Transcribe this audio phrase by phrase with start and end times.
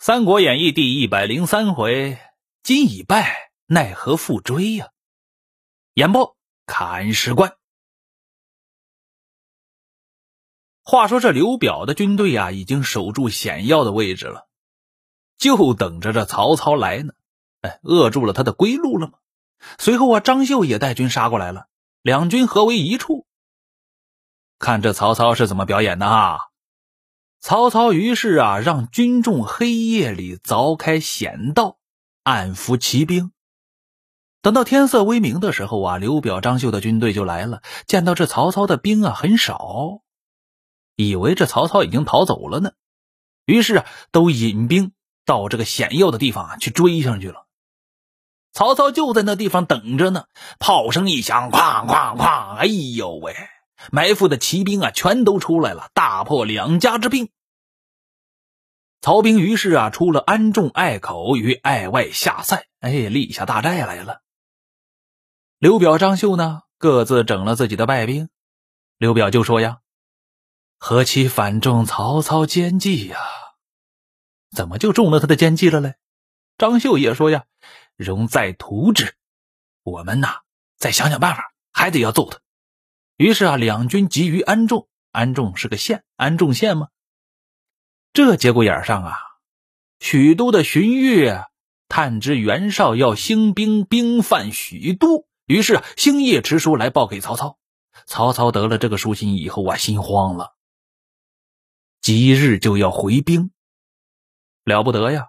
[0.00, 2.20] 三国演义》第一百零三回，
[2.62, 4.90] 今已败，奈何复追呀？
[5.94, 6.36] 演播
[6.66, 7.56] 看史官。
[10.84, 14.46] 话说这刘表的军队呀，已经守住险要的位置了，
[15.36, 17.12] 就等着这曹操来呢。
[17.62, 19.14] 哎，扼住了他的归路了吗？
[19.80, 21.66] 随后啊，张绣也带军杀过来了，
[22.02, 23.26] 两军合为一处。
[24.60, 26.38] 看这曹操是怎么表演的啊！
[27.40, 31.78] 曹操于是啊，让军众黑夜里凿开险道，
[32.24, 33.32] 暗伏骑兵。
[34.42, 37.62] 等到天色微明的时候啊，刘表、张绣的军队就来了。
[37.86, 40.02] 见到这曹操的兵啊很少，
[40.96, 42.72] 以为这曹操已经逃走了呢，
[43.46, 44.92] 于是啊，都引兵
[45.24, 47.46] 到这个险要的地方啊去追上去了。
[48.52, 50.24] 曹操就在那地方等着呢，
[50.58, 52.56] 炮声一响，哐哐哐！
[52.56, 53.34] 哎呦喂！
[53.92, 57.28] 埋伏的骑兵啊，全都出来了，大破两家之兵。
[59.00, 64.22] 曹兵于是啊，出了安众隘口，于隘外下塞，哎，立下大寨来了。
[65.58, 68.28] 刘表、张绣呢，各自整了自己的败兵。
[68.96, 69.78] 刘表就说呀
[70.78, 73.18] ：“何其反中曹操奸计呀？
[74.50, 75.94] 怎么就中了他的奸计了嘞？”
[76.58, 77.44] 张绣也说呀
[77.94, 79.14] ：“容再图之，
[79.84, 80.40] 我们呐，
[80.76, 82.40] 再想想办法，还得要揍他。”
[83.16, 86.88] 于是啊，两军集于安众，安众是个县，安众县吗？
[88.18, 89.16] 这节骨眼上啊，
[90.00, 91.46] 许都的荀彧
[91.86, 97.60] 探知袁绍要兴兵兵犯许都，于是星夜持书来报给曹操。
[98.06, 100.56] 曹操得了这个书信以后啊，心慌了，
[102.00, 103.52] 即日就要回兵，
[104.64, 105.28] 了不得呀！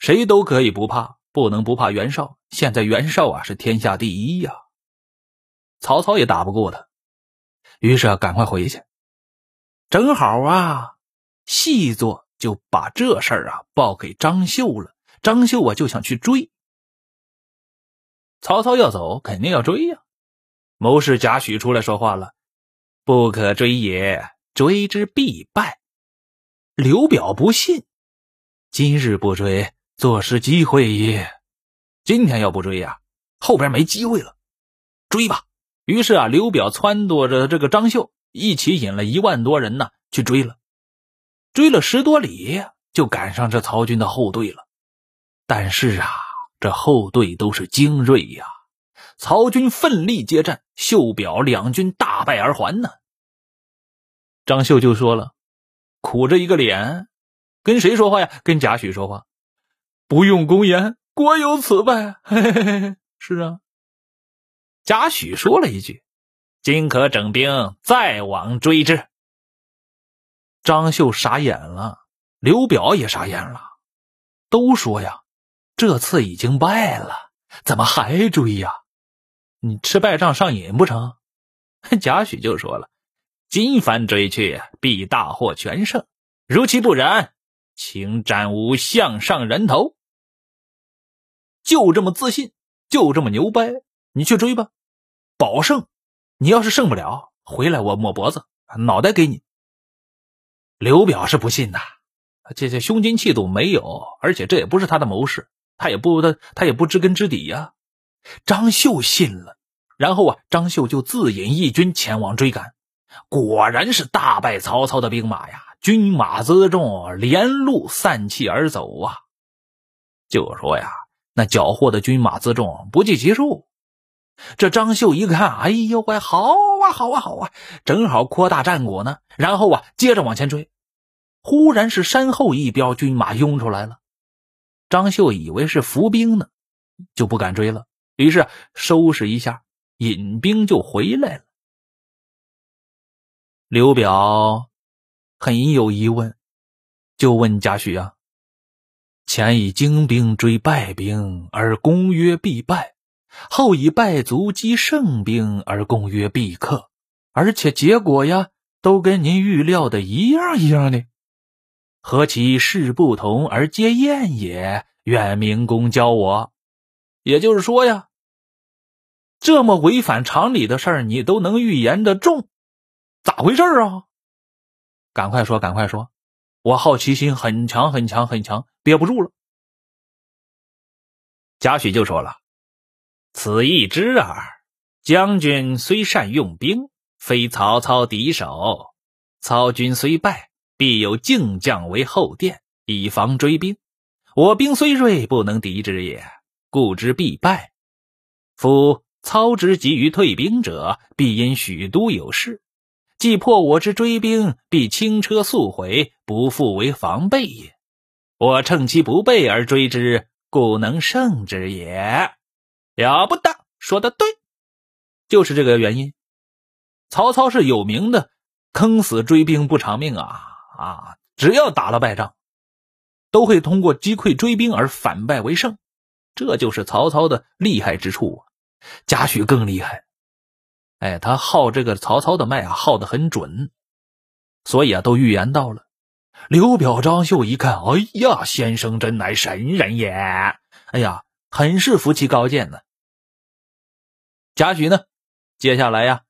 [0.00, 2.38] 谁都可以不怕，不能不怕袁绍。
[2.50, 4.52] 现在袁绍啊，是天下第一呀。
[5.78, 6.88] 曹操也打不过他，
[7.78, 8.82] 于是啊，赶快回去。
[9.90, 10.96] 正好啊，
[11.48, 14.94] 细作就把这事儿啊报给张绣了。
[15.22, 16.50] 张绣啊就想去追。
[18.42, 20.02] 曹操要走，肯定要追呀。
[20.76, 22.34] 谋士贾诩出来说话了
[23.02, 25.80] ：“不可追也，追之必败。”
[26.76, 27.86] 刘表不信，
[28.70, 31.28] 今日不追，坐失机会也。
[32.04, 33.00] 今天要不追呀，
[33.40, 34.36] 后边没机会了。
[35.08, 35.44] 追吧。
[35.86, 40.57] 于是啊，刘表撺掇着这个张绣一起引了一万多人呢去追了，
[41.58, 44.68] 追了十多里，就赶上这曹军的后队了。
[45.44, 46.08] 但是啊，
[46.60, 48.46] 这后队都是精锐呀，
[49.16, 52.90] 曹军奋力接战，秀表两军大败而还呢。
[54.46, 55.32] 张绣就说了，
[56.00, 57.08] 苦着一个脸，
[57.64, 58.30] 跟谁说话呀？
[58.44, 59.26] 跟贾诩说话，
[60.06, 62.20] 不用公言，国有此败。
[62.22, 63.58] 嘿嘿嘿，是啊。
[64.84, 66.04] 贾诩说了一句
[66.62, 69.06] ：“今可整兵，再往追之。”
[70.68, 72.00] 张绣傻眼了，
[72.40, 73.58] 刘表也傻眼了，
[74.50, 75.22] 都说呀
[75.76, 77.30] ：“这次已经败了，
[77.64, 78.70] 怎么还追呀？
[79.60, 81.16] 你吃败仗上瘾不成？”
[82.02, 82.90] 贾诩就说了
[83.48, 86.04] ：“今番追去，必大获全胜。
[86.46, 87.32] 如其不然，
[87.74, 89.96] 请斩吾项上人头。”
[91.64, 92.52] 就这么自信，
[92.90, 93.72] 就这么牛掰，
[94.12, 94.68] 你去追吧。
[95.38, 95.86] 保胜，
[96.36, 98.44] 你要是胜不了，回来我抹脖子，
[98.76, 99.42] 脑袋给你。
[100.78, 101.80] 刘表是不信的，
[102.54, 107.72] 这这胸襟气度没有，而且这也不是他的谋士，他也不他他也不知根知底呀。
[108.46, 109.56] 张绣信了，
[109.96, 112.74] 然后啊，张绣就自引义军前往追赶，
[113.28, 119.14] 果然是大败曹操的兵马呀，军马辎重，连路散弃而走啊。
[120.28, 120.90] 就说呀，
[121.32, 123.67] 那缴获的军马辎重不计其数。
[124.56, 127.52] 这张绣一看，哎呦喂，好啊，好啊，好啊，
[127.84, 129.18] 正好扩大战果呢。
[129.36, 130.70] 然后啊，接着往前追，
[131.42, 133.98] 忽然是山后一彪军马拥出来了。
[134.88, 136.48] 张绣以为是伏兵呢，
[137.14, 137.86] 就不敢追了。
[138.16, 139.62] 于是收拾一下，
[139.98, 141.44] 引兵就回来了。
[143.68, 144.70] 刘表
[145.38, 146.36] 很有疑问，
[147.16, 148.14] 就问贾诩啊
[149.26, 152.94] ：“前以精兵追败兵，而公曰必败。”
[153.50, 156.90] 后以败卒击胜兵而攻曰必克，
[157.32, 158.48] 而且结果呀，
[158.80, 161.04] 都跟您预料的一样一样的，
[162.00, 164.86] 何其事不同而皆验也？
[165.04, 166.52] 愿明公教我。
[167.22, 168.08] 也就是说呀，
[169.40, 172.48] 这么违反常理的事儿，你都能预言的中，
[173.22, 174.04] 咋回事啊？
[175.12, 176.10] 赶快说，赶快说，
[176.62, 179.30] 我好奇心很强很强很强，憋不住了。
[181.58, 182.36] 贾诩就说了。
[183.40, 184.36] 此一之耳。
[185.04, 186.88] 将军虽善用兵，
[187.20, 188.86] 非曹操敌手。
[189.40, 193.76] 操军虽败，必有靖将为后殿，以防追兵。
[194.34, 196.20] 我兵虽锐，不能敌之也，
[196.68, 197.70] 故之必败。
[198.56, 202.56] 夫操之急于退兵者，必因许都有事；
[203.18, 207.76] 既破我之追兵，必轻车速回，不复为防备也。
[208.36, 212.32] 我趁其不备而追之，故能胜之也。
[213.06, 214.26] 了不得，说的对，
[215.28, 216.14] 就是这个原因。
[217.10, 218.30] 曹操是有名的
[218.72, 220.42] 坑死追兵不偿命啊
[220.76, 221.16] 啊！
[221.36, 222.34] 只要打了败仗。
[223.30, 225.76] 都会通过击溃追兵而反败为胜，
[226.34, 228.48] 这就是曹操的厉害之处啊！
[229.06, 230.04] 贾诩更厉害，
[230.98, 233.70] 哎，他号这个曹操的脉啊，号的很准，
[234.64, 235.86] 所以啊，都预言到了。
[236.48, 240.10] 刘表、张绣一看，哎呀，先生真乃神人也！
[240.10, 242.78] 哎呀，很是服其高见呢。
[244.58, 245.04] 贾诩呢，
[245.56, 246.22] 接下来呀，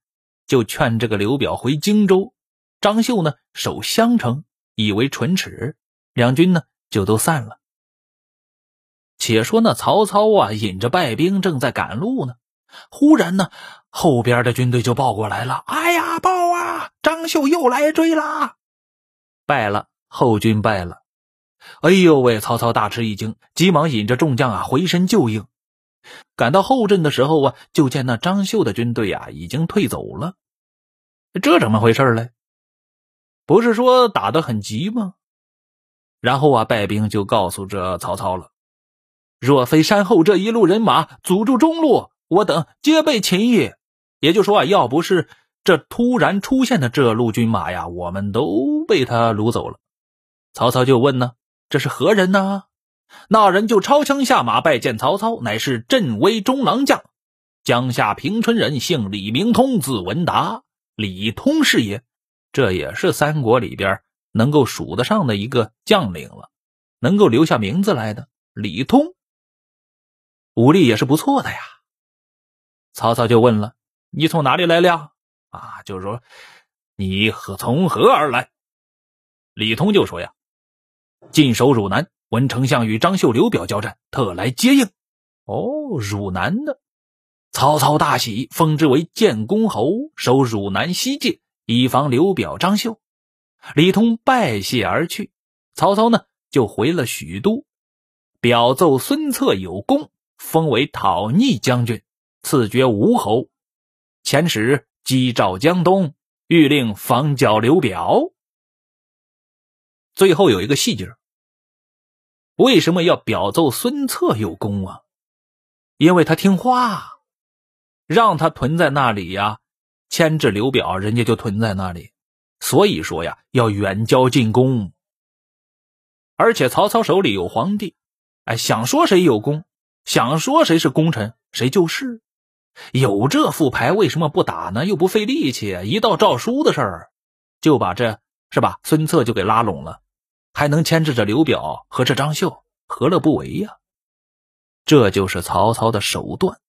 [0.47, 2.35] 就劝这个刘表回荆州，
[2.79, 4.45] 张绣呢守襄城，
[4.75, 5.79] 以为唇齿，
[6.13, 6.65] 两军呢。
[6.91, 7.59] 就都散了。
[9.17, 12.35] 且说那曹操啊，引着败兵正在赶路呢，
[12.91, 13.51] 忽然呢，
[13.89, 15.65] 后边的军队就报过来了。
[15.67, 16.91] 哎呀，报啊！
[17.01, 18.57] 张绣又来追啦！
[19.47, 21.03] 败了，后军败了。
[21.81, 22.41] 哎呦喂！
[22.41, 25.47] 曹操大吃一惊，急忙引着众将啊回身救应。
[26.37, 30.35] 赶到后阵的时候啊，就见那张绣的军队啊已经退走了。
[31.43, 32.31] 这怎么回事嘞？
[33.47, 35.15] 不是说打得很急吗？
[36.21, 38.51] 然后啊，败兵就告诉这曹操了
[39.41, 43.79] ：“若非山后这一路人马阻住中路，我等皆被擒也。”
[44.21, 45.29] 也就说啊，要不是
[45.63, 49.79] 这突然出现的这路军马呀，我们都被他掳走了。
[50.53, 51.33] 曹操就问呢
[51.71, 52.65] ：“这是何人呢？”
[53.29, 57.03] 那人就抄枪下马拜见曹操，乃是镇威中郎将，
[57.65, 60.63] 江夏平春人，姓李，名通，字文达。
[60.95, 62.03] 李通是也，
[62.53, 64.03] 这也是三国里边。
[64.33, 66.51] 能够数得上的一个将领了，
[67.01, 69.15] 能够留下名字来的李通，
[70.55, 71.59] 武力也是不错的呀。
[72.93, 73.75] 曹操就问了
[74.11, 75.13] ：“你从哪里来了？”
[75.51, 76.23] 啊，就是说
[76.95, 78.51] 你何从何而来？
[79.55, 80.33] 李通就说：“呀，
[81.33, 84.89] 进守汝南，闻丞相与张绣、刘表交战，特来接应。”
[85.45, 86.81] 哦，汝南的，
[87.53, 93.01] 曹操大喜，封之为建功侯，守汝南西界，以防刘表、张绣。
[93.75, 95.33] 李通拜谢而去，
[95.75, 97.65] 曹操呢就回了许都，
[98.41, 102.03] 表奏孙策有功，封为讨逆将军，
[102.43, 103.49] 赐爵吴侯，
[104.23, 106.15] 遣使击赵江东，
[106.47, 108.31] 欲令防剿刘表。
[110.15, 111.09] 最后有一个细节，
[112.59, 115.03] 为什么要表奏孙策有功啊？
[115.97, 117.21] 因为他听话，
[118.09, 119.61] 让他屯在那里呀，
[120.09, 122.11] 牵制刘表，人家就屯在那里。
[122.59, 124.91] 所以说呀，要远交近攻。
[126.37, 127.95] 而且曹操手里有皇帝，
[128.45, 129.63] 哎，想说谁有功，
[130.05, 132.23] 想说谁是功臣，谁就是。
[132.91, 134.85] 有这副牌，为什么不打呢？
[134.85, 135.79] 又不费力气。
[135.85, 137.11] 一到诏书的事儿，
[137.61, 138.19] 就把这
[138.51, 138.81] 是吧？
[138.83, 140.01] 孙策就给拉拢了，
[140.53, 143.79] 还能牵制着刘表和这张绣，何乐不为呀？
[144.85, 146.61] 这就是曹操的手段。